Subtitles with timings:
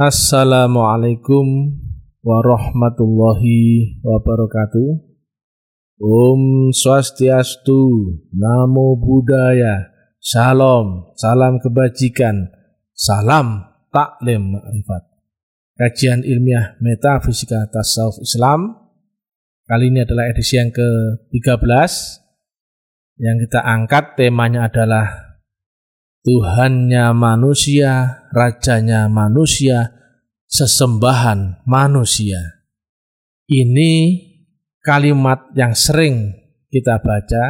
[0.00, 1.76] Assalamualaikum
[2.24, 4.96] warahmatullahi wabarakatuh.
[6.00, 12.48] Om Swastiastu, Namo Buddhaya, Salam, salam kebajikan,
[12.96, 13.60] salam
[13.92, 15.04] taklim ma'rifat.
[15.76, 18.80] Kajian ilmiah metafisika tasawuf Islam.
[19.68, 21.92] Kali ini adalah edisi yang ke-13
[23.20, 25.29] yang kita angkat temanya adalah
[26.20, 29.96] Tuhannya manusia, rajanya manusia,
[30.44, 32.60] sesembahan manusia.
[33.48, 33.92] Ini
[34.84, 36.36] kalimat yang sering
[36.68, 37.44] kita baca,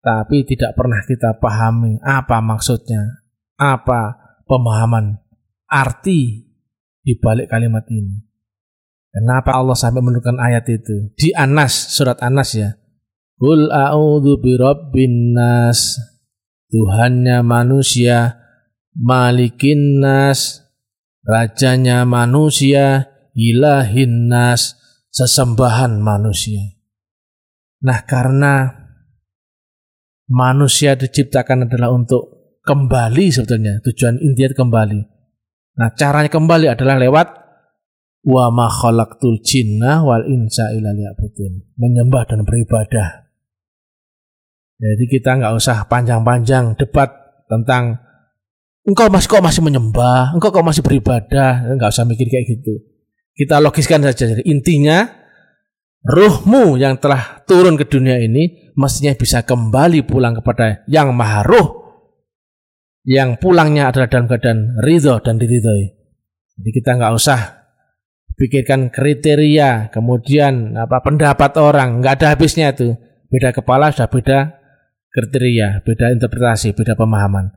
[0.00, 3.20] tapi tidak pernah kita pahami apa maksudnya,
[3.60, 4.16] apa
[4.48, 5.20] pemahaman
[5.68, 6.48] arti
[7.04, 8.16] di balik kalimat ini.
[9.12, 11.12] Kenapa Allah sampai menurunkan ayat itu?
[11.12, 12.72] Di Anas, surat Anas ya.
[13.38, 16.00] Qul a'udzu birabbin nas
[16.68, 18.36] Tuhannya manusia,
[18.92, 20.68] malikin nas,
[21.24, 24.76] rajanya manusia, ilahin nas,
[25.08, 26.76] sesembahan manusia.
[27.84, 28.68] Nah karena
[30.28, 35.00] manusia diciptakan adalah untuk kembali sebetulnya, tujuan intinya kembali.
[35.78, 37.28] Nah caranya kembali adalah lewat
[38.28, 41.78] wa ma khalaqtul jinna wal insa illa liya'budun.
[41.78, 43.27] Menyembah dan beribadah.
[44.78, 47.10] Jadi kita nggak usah panjang-panjang debat
[47.50, 47.98] tentang
[48.86, 52.78] engkau masih kok masih menyembah, engkau kok masih beribadah, nggak usah mikir kayak gitu.
[53.34, 54.30] Kita logiskan saja.
[54.30, 55.02] Jadi intinya
[56.06, 61.68] ruhmu yang telah turun ke dunia ini mestinya bisa kembali pulang kepada yang maha ruh
[63.08, 65.96] yang pulangnya adalah dalam keadaan ridho dan diridhoi.
[66.60, 67.40] Jadi kita nggak usah
[68.36, 72.94] pikirkan kriteria, kemudian apa pendapat orang, nggak ada habisnya itu.
[73.32, 74.38] Beda kepala sudah beda
[75.12, 77.52] kriteria, beda interpretasi, beda pemahaman.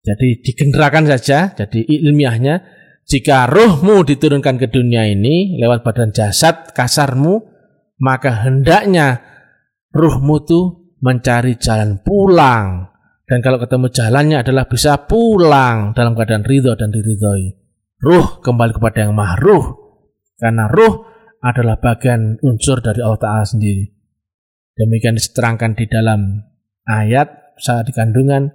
[0.00, 2.64] Jadi digenerakan saja, jadi ilmiahnya
[3.10, 7.42] jika rohmu diturunkan ke dunia ini lewat badan jasad kasarmu,
[8.00, 9.20] maka hendaknya
[9.90, 12.86] rohmu tuh mencari jalan pulang.
[13.26, 17.54] Dan kalau ketemu jalannya adalah bisa pulang dalam keadaan ridho dan diridhoi.
[18.00, 19.66] Ruh kembali kepada yang maha ruh.
[20.40, 21.06] Karena ruh
[21.44, 23.86] adalah bagian unsur dari Allah Ta'ala sendiri.
[24.74, 26.40] Demikian diterangkan di dalam
[26.88, 28.54] ayat saat di kandungan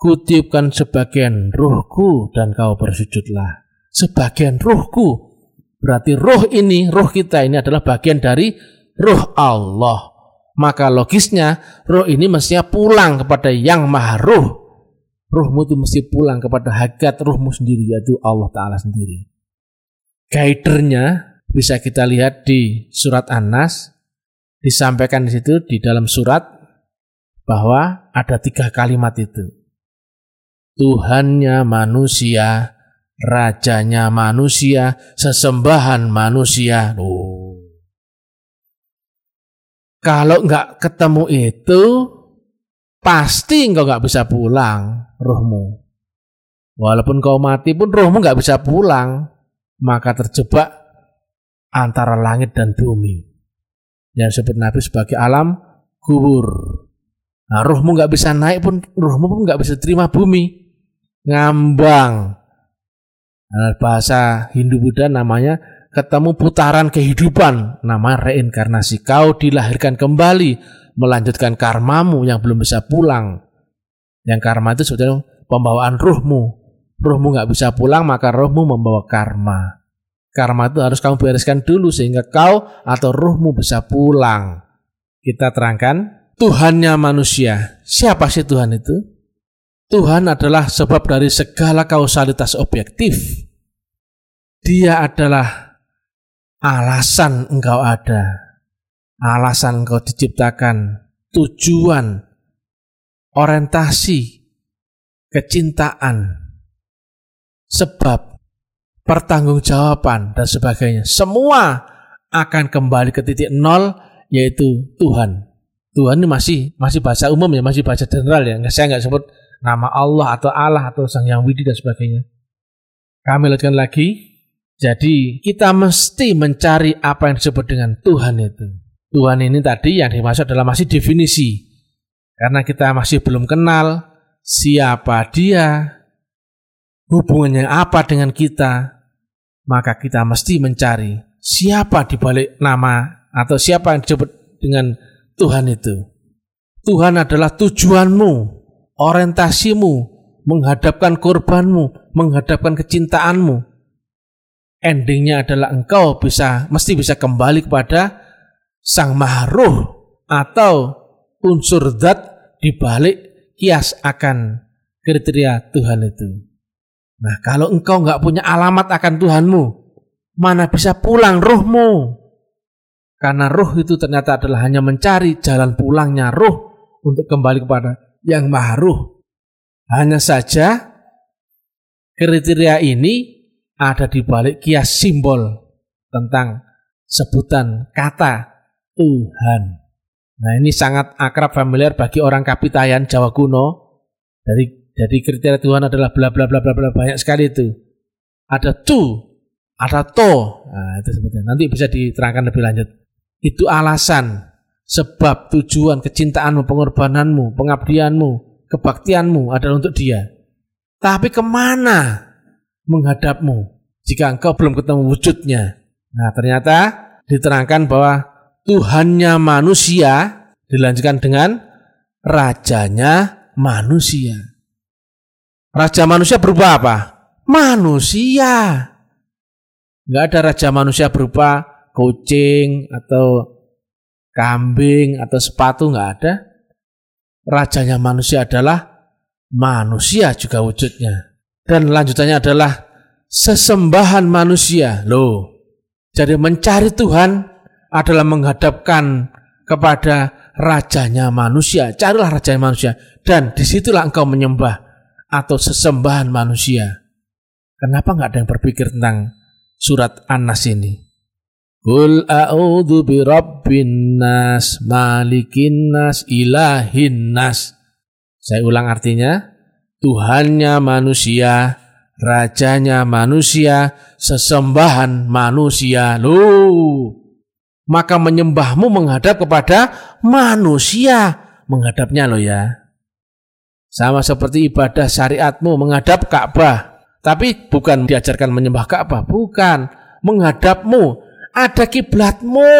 [0.00, 3.68] kutiupkan sebagian ruhku dan kau bersujudlah.
[3.90, 5.36] Sebagian ruhku
[5.82, 8.54] berarti ruh ini ruh kita ini adalah bagian dari
[8.96, 10.10] ruh Allah.
[10.56, 14.60] Maka logisnya ruh ini mestinya pulang kepada yang maha ruh
[15.30, 19.30] ruhmu itu mesti pulang kepada hakikat ruhmu sendiri yaitu Allah Ta'ala sendiri.
[20.30, 23.94] Guidernya bisa kita lihat di surat An-Nas
[24.62, 26.59] disampaikan di situ di dalam surat
[27.50, 29.50] bahwa ada tiga kalimat itu.
[30.78, 32.78] Tuhannya manusia,
[33.18, 36.94] rajanya manusia, sesembahan manusia.
[36.94, 37.58] Oh.
[39.98, 41.82] Kalau nggak ketemu itu,
[43.02, 45.82] pasti engkau nggak bisa pulang rohmu.
[46.78, 49.26] Walaupun kau mati pun rohmu nggak bisa pulang,
[49.82, 50.70] maka terjebak
[51.74, 53.26] antara langit dan bumi.
[54.16, 55.60] Yang disebut Nabi sebagai alam
[56.00, 56.79] kubur.
[57.50, 60.70] Nah, rohmu nggak bisa naik pun, rohmu pun nggak bisa terima bumi.
[61.26, 62.38] Ngambang.
[63.50, 65.58] Nah, bahasa Hindu Buddha namanya
[65.90, 69.02] ketemu putaran kehidupan, nama reinkarnasi.
[69.02, 70.62] Kau dilahirkan kembali,
[70.94, 73.42] melanjutkan karmamu yang belum bisa pulang.
[74.22, 76.42] Yang karma itu sebetulnya pembawaan ruhmu.
[77.02, 79.82] Ruhmu nggak bisa pulang, maka rohmu membawa karma.
[80.30, 84.62] Karma itu harus kamu bereskan dulu sehingga kau atau ruhmu bisa pulang.
[85.18, 87.84] Kita terangkan Tuhannya manusia.
[87.84, 88.96] Siapa sih Tuhan itu?
[89.92, 93.12] Tuhan adalah sebab dari segala kausalitas objektif.
[94.64, 95.76] Dia adalah
[96.64, 98.24] alasan engkau ada,
[99.20, 102.24] alasan engkau diciptakan, tujuan,
[103.36, 104.40] orientasi,
[105.28, 106.40] kecintaan,
[107.68, 108.40] sebab,
[109.04, 111.04] pertanggungjawaban, dan sebagainya.
[111.04, 111.84] Semua
[112.32, 113.92] akan kembali ke titik nol,
[114.32, 115.49] yaitu Tuhan.
[115.90, 118.56] Tuhan ini masih masih bahasa umum ya, masih bahasa general ya.
[118.70, 119.22] Saya nggak sebut
[119.58, 122.22] nama Allah atau Allah atau Sang Yang Widi dan sebagainya.
[123.26, 124.30] Kami lanjutkan lagi.
[124.80, 128.66] Jadi kita mesti mencari apa yang disebut dengan Tuhan itu.
[129.12, 131.68] Tuhan ini tadi yang dimaksud adalah masih definisi.
[132.32, 134.00] Karena kita masih belum kenal
[134.40, 136.00] siapa dia,
[137.12, 139.04] hubungannya apa dengan kita,
[139.68, 144.30] maka kita mesti mencari siapa di balik nama atau siapa yang disebut
[144.64, 144.96] dengan
[145.40, 146.04] Tuhan itu.
[146.84, 148.32] Tuhan adalah tujuanmu,
[149.00, 149.92] orientasimu,
[150.44, 153.72] menghadapkan korbanmu, menghadapkan kecintaanmu.
[154.80, 158.16] endingnya adalah engkau bisa mesti bisa kembali kepada
[158.80, 159.92] sang mahruh
[160.24, 160.96] atau
[161.44, 162.16] unsur zat
[162.64, 164.56] di balik kias akan
[165.04, 166.28] kriteria Tuhan itu.
[167.20, 169.62] Nah, kalau engkau nggak punya alamat akan Tuhanmu,
[170.40, 172.19] mana bisa pulang rohmu?
[173.20, 176.72] Karena roh itu ternyata adalah hanya mencari jalan pulangnya roh
[177.04, 179.20] untuk kembali kepada yang maha roh.
[179.92, 180.96] Hanya saja
[182.16, 183.44] kriteria ini
[183.76, 185.52] ada di balik kias simbol
[186.08, 186.64] tentang
[187.04, 188.48] sebutan kata
[188.96, 189.62] Tuhan.
[190.40, 194.00] Nah ini sangat akrab familiar bagi orang Kapitayan Jawa kuno.
[194.40, 194.64] Dari
[194.96, 197.68] jadi kriteria Tuhan adalah bla bla bla bla bla banyak sekali itu.
[198.48, 199.00] Ada tu,
[199.76, 200.64] ada to.
[200.72, 201.52] Nah itu sebetulnya.
[201.52, 202.99] Nanti bisa diterangkan lebih lanjut.
[203.40, 204.44] Itu alasan,
[204.84, 208.30] sebab, tujuan, kecintaanmu, pengorbananmu, pengabdianmu,
[208.68, 210.28] kebaktianmu adalah untuk dia.
[211.00, 212.28] Tapi ke mana
[212.84, 215.62] menghadapmu jika engkau belum ketemu wujudnya?
[216.12, 216.78] Nah ternyata
[217.24, 221.58] diterangkan bahwa Tuhannya manusia dilanjutkan dengan
[222.20, 224.36] rajanya manusia.
[225.70, 226.96] Raja manusia berupa apa?
[227.46, 228.86] Manusia.
[230.04, 231.69] Enggak ada raja manusia berupa
[232.00, 233.44] kucing atau
[234.32, 236.32] kambing atau sepatu enggak ada.
[237.44, 238.88] Rajanya manusia adalah
[239.52, 241.36] manusia juga wujudnya.
[241.60, 242.72] Dan lanjutannya adalah
[243.28, 245.04] sesembahan manusia.
[245.04, 245.60] Loh,
[246.16, 247.44] jadi mencari Tuhan
[247.92, 249.28] adalah menghadapkan
[249.68, 251.92] kepada rajanya manusia.
[251.92, 252.92] Carilah rajanya manusia.
[253.20, 254.88] Dan di situlah engkau menyembah
[255.28, 257.04] atau sesembahan manusia.
[257.76, 259.36] Kenapa nggak ada yang berpikir tentang
[259.76, 261.09] surat An-Nas ini?
[261.80, 267.72] Kul a'udhu bi rabbin nas, malikin nas, ilahin nas.
[268.36, 269.56] Saya ulang artinya.
[270.00, 271.76] Tuhannya manusia,
[272.20, 276.16] rajanya manusia, sesembahan manusia.
[276.20, 277.16] Loh,
[277.88, 279.92] maka menyembahmu menghadap kepada
[280.24, 281.36] manusia.
[281.68, 282.92] Menghadapnya loh ya.
[283.92, 287.04] Sama seperti ibadah syariatmu menghadap Ka'bah.
[287.20, 289.88] Tapi bukan diajarkan menyembah Ka'bah, bukan.
[290.20, 291.20] Menghadapmu,
[291.54, 292.74] ada kiblatmu.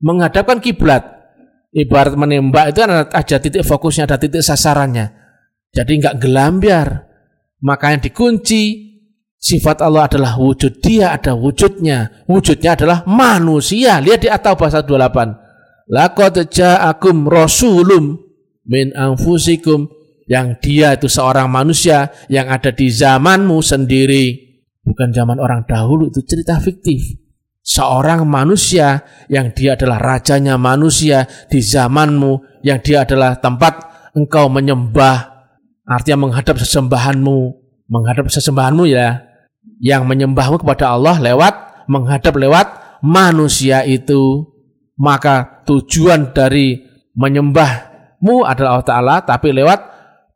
[0.00, 1.16] Menghadapkan kiblat.
[1.76, 5.12] Ibarat menembak itu kan ada titik fokusnya, ada titik sasarannya.
[5.72, 7.04] Jadi nggak gelambiar.
[7.60, 8.86] Maka yang dikunci
[9.36, 10.82] Sifat Allah adalah wujud.
[10.82, 12.24] Dia ada wujudnya.
[12.26, 14.02] Wujudnya adalah manusia.
[14.02, 15.92] Lihat di atau bahasa 28.
[15.92, 18.18] Laqad ja'akum rasulum
[18.66, 19.86] min anfusikum
[20.26, 24.34] yang dia itu seorang manusia yang ada di zamanmu sendiri.
[24.82, 27.25] Bukan zaman orang dahulu itu cerita fiktif.
[27.66, 33.74] Seorang manusia yang dia adalah rajanya manusia di zamanmu yang dia adalah tempat
[34.14, 35.34] engkau menyembah
[35.82, 37.38] artinya menghadap sesembahanmu
[37.90, 39.26] menghadap sesembahanmu ya
[39.82, 42.66] yang menyembahmu kepada Allah lewat menghadap lewat
[43.02, 44.52] manusia itu.
[44.96, 46.80] Maka tujuan dari
[47.12, 49.80] menyembahmu adalah Allah Ta'ala tapi lewat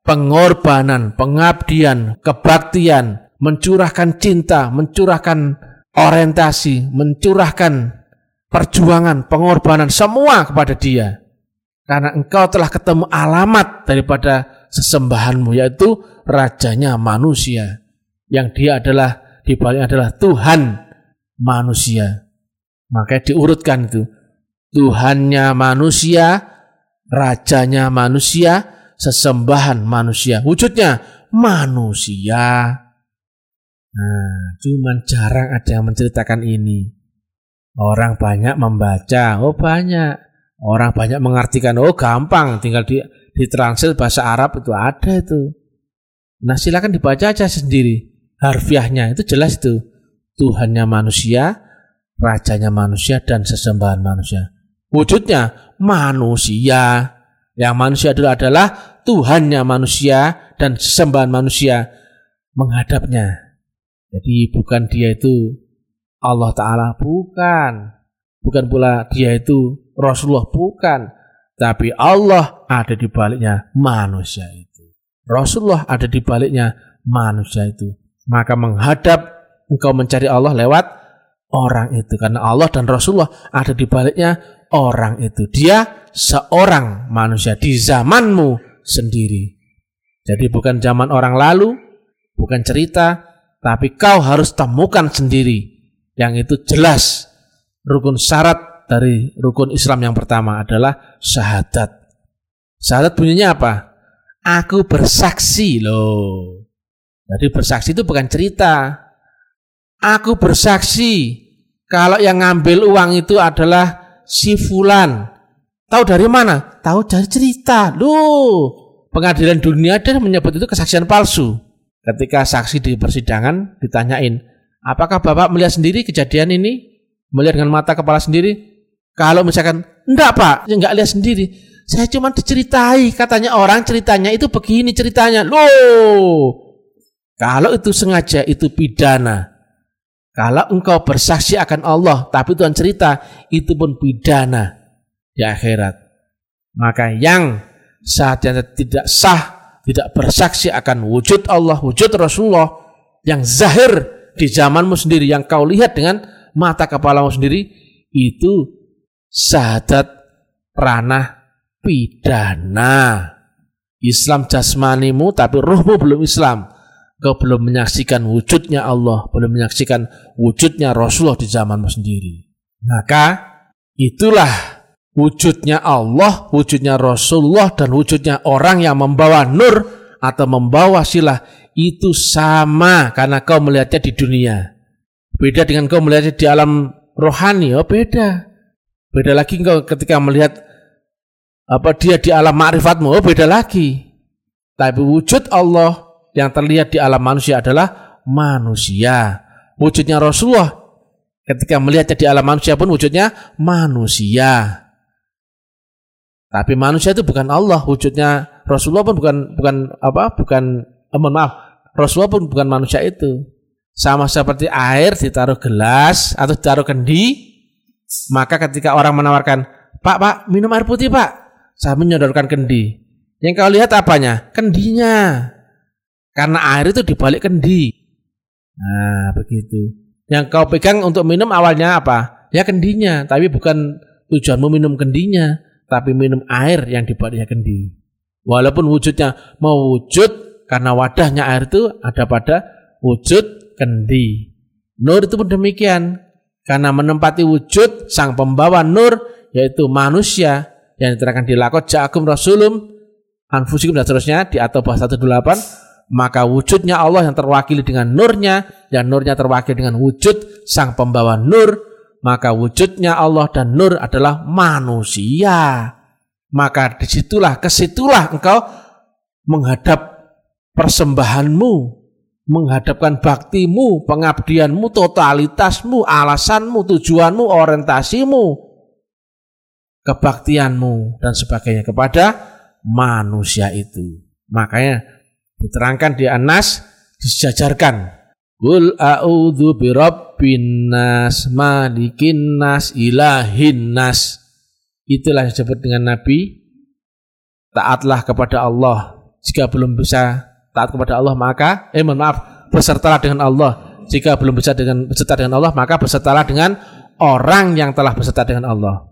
[0.05, 5.56] pengorbanan, pengabdian, kebaktian, mencurahkan cinta, mencurahkan
[5.94, 7.94] orientasi, mencurahkan
[8.50, 11.22] perjuangan, pengorbanan semua kepada dia.
[11.87, 17.82] Karena engkau telah ketemu alamat daripada sesembahanmu yaitu rajanya manusia
[18.31, 20.60] yang dia adalah di balik adalah Tuhan
[21.43, 22.31] manusia.
[22.91, 24.06] Maka diurutkan itu.
[24.70, 26.38] Tuhannya manusia,
[27.10, 30.46] rajanya manusia, sesembahan manusia.
[30.46, 31.03] Wujudnya
[31.34, 32.79] manusia.
[33.91, 36.94] Nah, cuman jarang ada yang menceritakan ini.
[37.75, 40.15] Orang banyak membaca, oh banyak.
[40.61, 43.01] Orang banyak mengartikan, oh gampang, tinggal di
[43.35, 45.56] ditranslate bahasa Arab itu ada itu.
[46.44, 49.85] Nah silakan dibaca aja sendiri harfiahnya itu jelas itu
[50.41, 51.61] Tuhannya manusia,
[52.17, 54.56] rajanya manusia dan sesembahan manusia.
[54.89, 57.13] Wujudnya manusia.
[57.53, 58.67] Yang manusia adalah adalah
[59.05, 61.93] Tuhannya manusia dan sesembahan manusia
[62.56, 63.49] menghadapnya.
[64.10, 65.55] Jadi bukan dia itu
[66.20, 67.94] Allah Ta'ala, bukan.
[68.40, 71.12] Bukan pula dia itu Rasulullah, bukan.
[71.55, 74.90] Tapi Allah ada di baliknya manusia itu.
[75.29, 76.74] Rasulullah ada di baliknya
[77.05, 77.94] manusia itu
[78.29, 79.20] maka menghadap
[79.70, 80.84] engkau mencari Allah lewat
[81.50, 84.38] orang itu karena Allah dan Rasulullah ada di baliknya
[84.70, 89.58] orang itu dia seorang manusia di zamanmu sendiri
[90.22, 91.74] jadi bukan zaman orang lalu
[92.38, 93.30] bukan cerita
[93.60, 95.81] tapi kau harus temukan sendiri
[96.17, 97.29] yang itu jelas
[97.84, 102.10] rukun syarat dari rukun Islam yang pertama adalah syahadat
[102.81, 103.72] syahadat bunyinya apa
[104.43, 106.60] aku bersaksi loh
[107.31, 109.06] jadi bersaksi itu bukan cerita.
[110.02, 111.38] Aku bersaksi
[111.86, 115.31] kalau yang ngambil uang itu adalah si fulan.
[115.86, 116.58] Tahu dari mana?
[116.82, 117.94] Tahu dari cerita.
[117.94, 118.74] Loh,
[119.14, 121.55] pengadilan dunia dan menyebut itu kesaksian palsu.
[122.00, 124.40] Ketika saksi di persidangan ditanyain,
[124.80, 127.00] apakah Bapak melihat sendiri kejadian ini?
[127.30, 128.56] Melihat dengan mata kepala sendiri?
[129.12, 131.46] Kalau misalkan, enggak Pak, ya enggak lihat sendiri.
[131.84, 135.44] Saya cuma diceritai, katanya orang ceritanya itu begini ceritanya.
[135.44, 136.56] Loh,
[137.40, 139.50] kalau itu sengaja itu pidana.
[140.30, 143.19] Kalau engkau bersaksi akan Allah, tapi Tuhan cerita,
[143.50, 144.72] itu pun pidana
[145.34, 145.96] di akhirat.
[146.78, 147.58] Maka yang
[148.00, 152.69] saatnya tidak sah, tidak bersaksi akan wujud Allah, wujud Rasulullah,
[153.25, 156.20] yang zahir di zamanmu sendiri, yang kau lihat dengan
[156.56, 157.69] mata kepalamu sendiri,
[158.13, 158.53] itu
[159.31, 160.08] syahadat
[160.77, 163.37] ranah pidana.
[164.01, 166.72] Islam jasmanimu tapi rohmu belum Islam
[167.20, 170.08] Kau belum menyaksikan wujudnya Allah, belum menyaksikan
[170.41, 172.49] wujudnya Rasulullah di zamanmu sendiri.
[172.81, 173.37] Maka
[173.93, 174.80] itulah
[175.20, 179.84] wujudnya Allah, wujudnya Rasulullah, dan wujudnya orang yang membawa nur
[180.17, 181.44] atau membawa silah
[181.77, 184.56] itu sama karena kau melihatnya di dunia.
[185.36, 188.48] Beda dengan kau melihatnya di alam rohani, oh beda.
[189.12, 190.65] Beda lagi kau ketika melihat
[191.69, 194.08] apa dia di alam ma'rifatmu, oh beda lagi.
[194.74, 199.44] Tapi wujud Allah yang terlihat di alam manusia adalah manusia.
[199.77, 200.72] Wujudnya Rasulullah
[201.44, 204.90] ketika melihatnya di alam manusia pun wujudnya manusia.
[206.50, 210.34] Tapi manusia itu bukan Allah, wujudnya Rasulullah pun bukan bukan apa?
[210.34, 211.52] Bukan eh, mohon maaf,
[211.94, 213.46] Rasulullah pun bukan manusia itu.
[213.94, 217.54] Sama seperti air ditaruh gelas atau ditaruh kendi,
[218.34, 219.66] maka ketika orang menawarkan,
[220.02, 221.30] "Pak, Pak, minum air putih, Pak."
[221.78, 222.98] Saya menyodorkan kendi.
[223.40, 224.52] Yang kau lihat apanya?
[224.52, 225.48] Kendinya.
[226.36, 227.88] Karena air itu dibalik kendi.
[228.76, 229.96] Nah, begitu.
[230.28, 232.48] Yang kau pegang untuk minum awalnya apa?
[232.52, 233.98] Ya kendinya, tapi bukan
[234.30, 235.58] tujuanmu minum kendinya,
[235.91, 237.91] tapi minum air yang dibaliknya kendi.
[238.47, 242.56] Walaupun wujudnya mau wujud karena wadahnya air itu ada pada
[243.03, 244.55] wujud kendi.
[245.03, 246.23] Nur itu pun demikian.
[246.63, 249.19] Karena menempati wujud sang pembawa nur
[249.51, 250.70] yaitu manusia
[251.03, 252.87] yang diterangkan di lakot ja'akum rasulum
[253.51, 255.19] anfusikum dan seterusnya di atau bahasa 18
[256.11, 261.90] maka wujudnya Allah yang terwakili dengan nurnya dan nurnya terwakili dengan wujud sang pembawa nur
[262.20, 265.91] maka wujudnya Allah dan nur adalah manusia
[266.50, 268.58] maka di situlah ke situlah engkau
[269.46, 270.00] menghadap
[270.77, 271.72] persembahanmu
[272.50, 278.44] menghadapkan baktimu pengabdianmu totalitasmu alasanmu tujuanmu orientasimu
[280.03, 282.24] kebaktianmu dan sebagainya kepada
[282.82, 285.20] manusia itu makanya
[285.60, 286.81] Diterangkan di Anas,
[287.20, 288.17] disejajarkan.
[288.60, 290.30] Qul a'udzu birabbin
[290.89, 294.41] nas, malikin nas, ilahin nas.
[295.05, 296.63] Itulah yang disebut dengan Nabi.
[297.70, 299.20] Taatlah kepada Allah.
[299.44, 304.01] Jika belum bisa taat kepada Allah maka eh mohon maaf, bersertalah dengan Allah.
[304.11, 306.79] Jika belum bisa dengan berserta dengan Allah maka bersertalah dengan
[307.20, 309.06] orang yang telah berserta dengan Allah.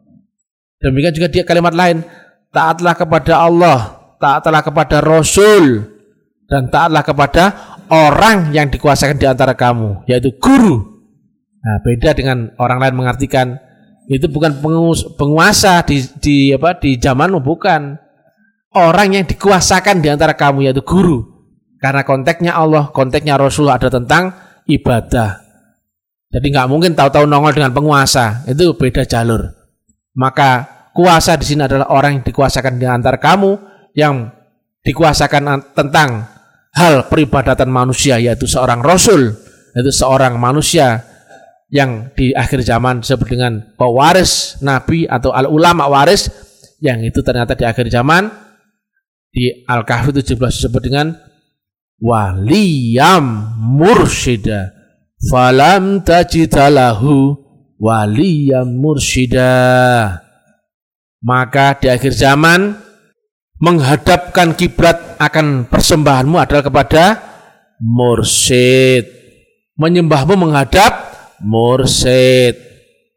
[0.81, 2.07] Demikian juga dia kalimat lain,
[2.55, 3.79] taatlah kepada Allah,
[4.23, 5.85] taatlah kepada Rasul,
[6.49, 7.45] dan taatlah kepada
[7.93, 10.88] orang yang dikuasakan di antara kamu, yaitu guru.
[11.69, 13.61] Nah, beda dengan orang lain mengartikan
[14.09, 14.57] itu bukan
[15.21, 17.93] penguasa di, di apa di zamanmu bukan
[18.73, 21.29] orang yang dikuasakan di antara kamu yaitu guru.
[21.77, 24.33] Karena konteksnya Allah, konteksnya Rasulullah ada tentang
[24.65, 25.45] ibadah.
[26.33, 29.53] Jadi nggak mungkin tahu-tahu nongol dengan penguasa, itu beda jalur.
[30.17, 30.65] Maka
[30.97, 33.61] kuasa di sini adalah orang yang dikuasakan di antara kamu
[33.93, 34.33] yang
[34.89, 36.25] dikuasakan tentang
[36.73, 39.37] hal peribadatan manusia yaitu seorang rasul
[39.77, 41.05] yaitu seorang manusia
[41.69, 46.33] yang di akhir zaman disebut dengan pewaris nabi atau al ulama waris
[46.81, 48.33] yang itu ternyata di akhir zaman
[49.29, 51.13] di Al-Kahfi 17 disebut dengan
[52.01, 54.73] waliyam mursyida
[55.29, 57.37] falam tajidalahu
[57.77, 59.53] waliyam mursyida
[61.21, 62.79] maka di akhir zaman
[63.59, 67.05] menghadapkan kiblat akan persembahanmu adalah kepada
[67.83, 69.07] mursyid.
[69.79, 72.55] Menyembahmu menghadap mursyid.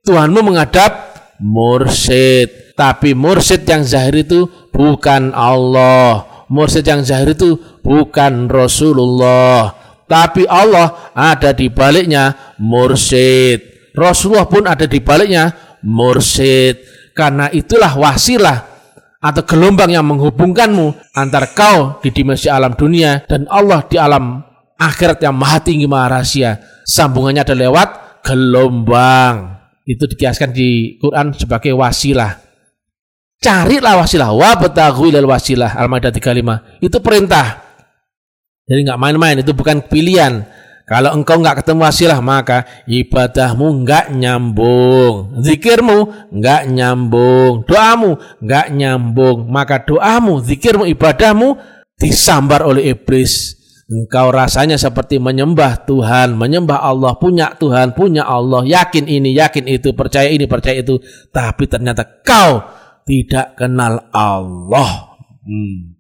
[0.06, 0.92] Tuhanmu menghadap
[1.42, 2.74] mursyid.
[2.78, 6.46] Tapi mursyid yang zahir itu bukan Allah.
[6.50, 9.74] Mursyid yang zahir itu bukan Rasulullah.
[10.10, 13.94] Tapi Allah ada di baliknya mursyid.
[13.96, 16.82] Rasulullah pun ada di baliknya mursyid.
[17.12, 18.72] Karena itulah wasilah
[19.22, 24.42] atau gelombang yang menghubungkanmu antara kau di dimensi alam dunia dan Allah di alam
[24.82, 26.58] akhirat yang maha tinggi maha rahasia
[26.90, 29.62] sambungannya ada lewat gelombang.
[29.86, 32.38] Itu dikiaskan di Quran sebagai wasilah.
[33.42, 34.30] Carilah wasilah.
[34.32, 35.74] Wa betaghu wasilah.
[35.76, 36.82] Al-Maidah 35.
[36.86, 37.66] Itu perintah.
[38.70, 39.42] Jadi nggak main-main.
[39.42, 40.46] Itu bukan pilihan.
[40.92, 49.48] Kalau engkau nggak ketemu wasilah maka ibadahmu nggak nyambung, zikirmu nggak nyambung, doamu nggak nyambung.
[49.48, 51.56] Maka doamu, zikirmu, ibadahmu
[51.96, 53.61] disambar oleh iblis.
[53.92, 59.92] Engkau rasanya seperti menyembah Tuhan, menyembah Allah, punya Tuhan, punya Allah, yakin ini, yakin itu,
[59.92, 60.96] percaya ini, percaya itu.
[61.28, 62.64] Tapi ternyata kau
[63.04, 65.20] tidak kenal Allah.
[65.44, 66.00] Hmm.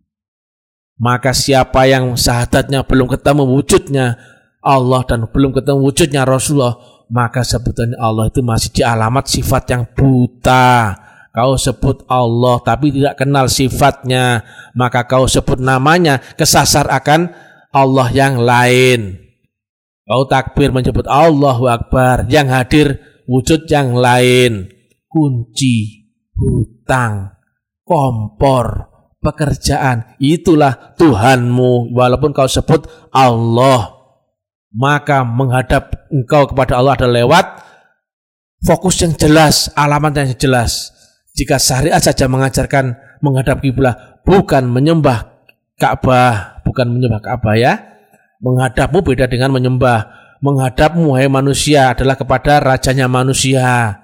[1.03, 4.15] Maka siapa yang sahadatnya belum ketemu wujudnya
[4.63, 6.79] Allah dan belum ketemu wujudnya Rasulullah,
[7.11, 10.95] maka sebutannya Allah itu masih di alamat sifat yang buta.
[11.31, 14.47] Kau sebut Allah tapi tidak kenal sifatnya,
[14.79, 19.15] maka kau sebut namanya kesasar akan Allah yang lain.
[20.03, 22.99] Kau takbir menyebut Allahu Akbar, yang hadir
[23.31, 24.67] wujud yang lain.
[25.07, 27.35] Kunci, hutang,
[27.87, 28.91] kompor,
[29.23, 31.95] pekerjaan, itulah Tuhanmu.
[31.95, 33.91] Walaupun kau sebut Allah,
[34.75, 37.45] maka menghadap engkau kepada Allah adalah lewat
[38.67, 40.91] fokus yang jelas, alamat yang jelas.
[41.31, 45.30] Jika syariat saja mengajarkan menghadap kiblat, bukan menyembah
[45.81, 47.81] Ka'bah, bukan menyembah Ka'bah ya.
[48.45, 50.13] Menghadapmu beda dengan menyembah.
[50.45, 53.97] Menghadapmu hai manusia adalah kepada rajanya manusia.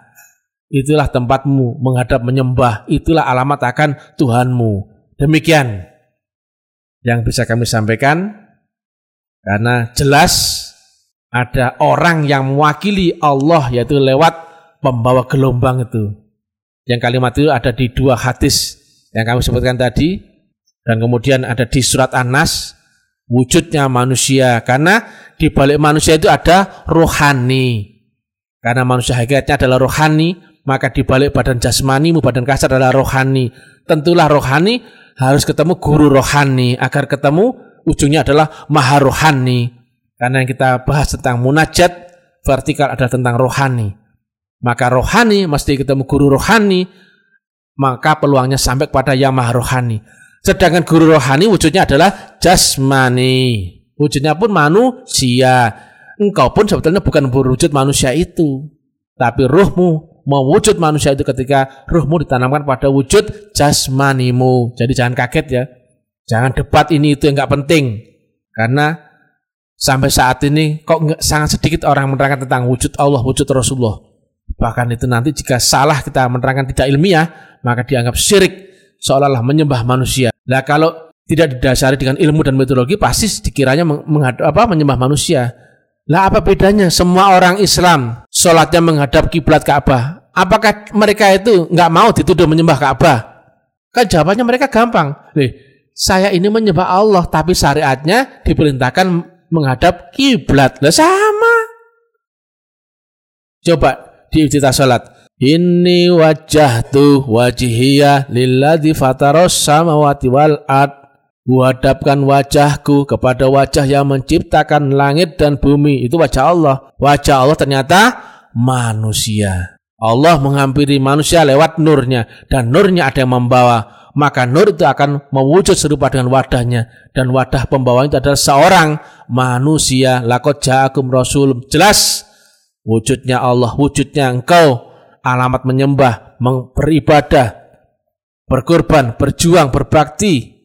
[0.74, 2.90] Itulah tempatmu menghadap menyembah.
[2.90, 4.90] Itulah alamat akan Tuhanmu.
[5.22, 5.86] Demikian
[7.06, 8.34] yang bisa kami sampaikan.
[9.46, 10.66] Karena jelas
[11.32, 14.34] ada orang yang mewakili Allah yaitu lewat
[14.84, 16.12] pembawa gelombang itu.
[16.84, 18.76] Yang kalimat itu ada di dua hadis
[19.16, 20.20] yang kami sebutkan tadi
[20.88, 22.80] dan kemudian ada di surat An-Nas
[23.28, 25.04] wujudnya manusia karena
[25.36, 28.00] di balik manusia itu ada rohani.
[28.64, 33.52] Karena manusia hakikatnya adalah rohani, maka di balik badan jasmani, badan kasar adalah rohani.
[33.84, 34.82] Tentulah rohani
[35.20, 37.52] harus ketemu guru rohani agar ketemu
[37.84, 39.76] ujungnya adalah maha rohani.
[40.18, 41.92] Karena yang kita bahas tentang munajat
[42.42, 43.94] vertikal adalah tentang rohani.
[44.64, 46.90] Maka rohani mesti ketemu guru rohani,
[47.78, 50.02] maka peluangnya sampai kepada yang maha rohani.
[50.48, 53.68] Sedangkan guru rohani wujudnya adalah jasmani.
[54.00, 55.76] Wujudnya pun manusia.
[56.16, 58.64] Engkau pun sebetulnya bukan berwujud manusia itu.
[59.20, 64.72] Tapi ruhmu mewujud manusia itu ketika ruhmu ditanamkan pada wujud jasmanimu.
[64.80, 65.64] Jadi jangan kaget ya.
[66.32, 68.08] Jangan debat ini itu yang nggak penting.
[68.56, 68.96] Karena
[69.76, 74.00] sampai saat ini kok sangat sedikit orang menerangkan tentang wujud Allah, wujud Rasulullah.
[74.56, 78.54] Bahkan itu nanti jika salah kita menerangkan tidak ilmiah, maka dianggap syirik
[79.04, 80.32] seolah-olah menyembah manusia.
[80.48, 85.52] Nah kalau tidak didasari dengan ilmu dan metodologi pasti dikiranya menghadap apa menyembah manusia.
[86.08, 90.32] Lah apa bedanya semua orang Islam sholatnya menghadap kiblat Ka'bah?
[90.32, 93.20] Apakah mereka itu nggak mau dituduh menyembah Ka'bah?
[93.92, 95.12] Kan jawabannya mereka gampang.
[95.36, 95.52] Nih,
[95.92, 99.08] saya ini menyembah Allah tapi syariatnya diperintahkan
[99.52, 100.80] menghadap kiblat.
[100.80, 101.56] Lah sama.
[103.68, 103.92] Coba
[104.32, 105.17] di sholat.
[105.38, 111.06] Inni wajahtu wajihiyah lilladzi fataros samawati wal ard.
[111.48, 116.04] Kuhadapkan wajahku kepada wajah yang menciptakan langit dan bumi.
[116.04, 116.76] Itu wajah Allah.
[117.00, 118.00] Wajah Allah ternyata
[118.52, 119.80] manusia.
[119.96, 122.28] Allah menghampiri manusia lewat nurnya.
[122.52, 124.12] Dan nurnya ada yang membawa.
[124.18, 126.90] Maka nur itu akan mewujud serupa dengan wadahnya.
[127.16, 128.90] Dan wadah pembawa itu adalah seorang
[129.32, 130.20] manusia.
[130.26, 131.64] Lakot ja'akum rasul.
[131.72, 132.28] Jelas
[132.84, 134.87] wujudnya Allah, wujudnya engkau
[135.28, 136.40] alamat menyembah,
[136.72, 137.68] beribadah,
[138.48, 140.64] berkorban, berjuang, berbakti,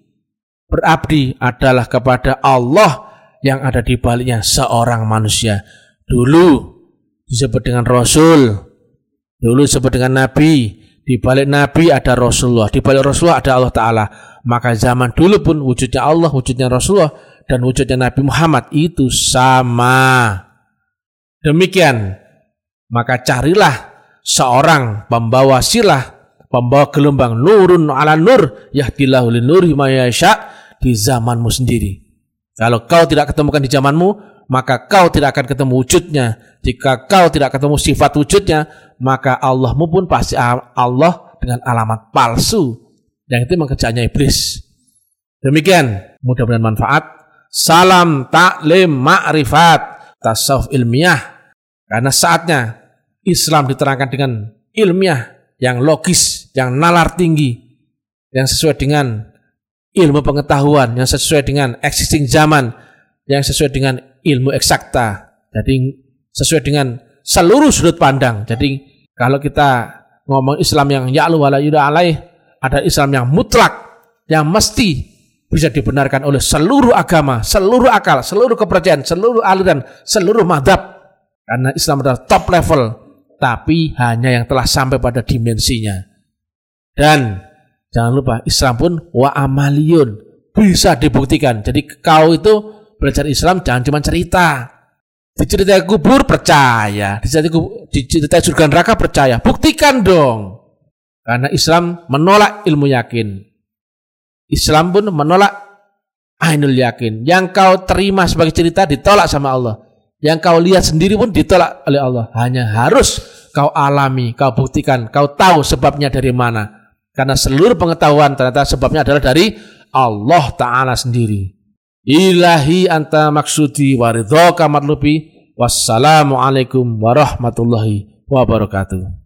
[0.70, 3.10] berabdi adalah kepada Allah
[3.42, 5.66] yang ada di baliknya seorang manusia.
[6.06, 6.78] Dulu
[7.26, 8.54] disebut dengan Rasul,
[9.42, 14.06] dulu disebut dengan Nabi, di balik Nabi ada Rasulullah, di balik Rasulullah ada Allah Ta'ala.
[14.42, 17.10] Maka zaman dulu pun wujudnya Allah, wujudnya Rasulullah,
[17.46, 20.38] dan wujudnya Nabi Muhammad itu sama.
[21.42, 22.14] Demikian,
[22.90, 23.91] maka carilah
[24.22, 30.32] seorang pembawa silah, pembawa gelombang nurun ala nur, yahdillahu linuri mayasya
[30.78, 32.02] di zamanmu sendiri.
[32.54, 34.08] Kalau kau tidak ketemukan di zamanmu,
[34.46, 36.26] maka kau tidak akan ketemu wujudnya.
[36.62, 38.60] Jika kau tidak ketemu sifat wujudnya,
[39.02, 42.78] maka Allahmu pun pasti Allah dengan alamat palsu.
[43.26, 44.60] Yang itu mengerjaannya iblis.
[45.42, 47.02] Demikian, mudah-mudahan manfaat.
[47.48, 49.80] Salam taklim ma'rifat
[50.20, 51.18] tasawuf ilmiah.
[51.88, 52.81] Karena saatnya
[53.22, 54.30] Islam diterangkan dengan
[54.74, 55.30] ilmiah
[55.62, 57.54] yang logis, yang nalar tinggi,
[58.34, 59.30] yang sesuai dengan
[59.94, 62.72] ilmu pengetahuan, yang sesuai dengan existing zaman,
[63.28, 65.38] yang sesuai dengan ilmu eksakta.
[65.52, 65.92] Jadi
[66.32, 68.42] sesuai dengan seluruh sudut pandang.
[68.48, 68.82] Jadi
[69.14, 72.16] kalau kita ngomong Islam yang ya'lu wala alaih,
[72.58, 73.70] ada Islam yang mutlak,
[74.26, 75.12] yang mesti
[75.52, 80.80] bisa dibenarkan oleh seluruh agama, seluruh akal, seluruh kepercayaan, seluruh aliran, seluruh madhab.
[81.44, 83.01] Karena Islam adalah top level,
[83.42, 85.98] tapi hanya yang telah sampai pada dimensinya.
[86.94, 87.42] Dan
[87.90, 90.14] jangan lupa Islam pun wa amaliyun
[90.54, 91.66] bisa dibuktikan.
[91.66, 92.54] Jadi kau itu
[93.02, 94.70] belajar Islam jangan cuma cerita.
[95.32, 99.40] Diceritai kubur percaya, diceritai, diceritai surga neraka percaya.
[99.40, 100.60] Buktikan dong.
[101.24, 103.40] Karena Islam menolak ilmu yakin.
[104.52, 105.56] Islam pun menolak
[106.36, 107.24] ainul yakin.
[107.24, 109.80] Yang kau terima sebagai cerita ditolak sama Allah.
[110.20, 112.28] Yang kau lihat sendiri pun ditolak oleh Allah.
[112.36, 116.82] Hanya harus kau alami, kau buktikan, kau tahu sebabnya dari mana.
[117.12, 119.52] Karena seluruh pengetahuan ternyata sebabnya adalah dari
[119.92, 121.52] Allah Ta'ala sendiri.
[122.02, 125.30] Ilahi anta maksudi waridhoka matlubi.
[125.52, 129.21] Wassalamualaikum warahmatullahi wabarakatuh.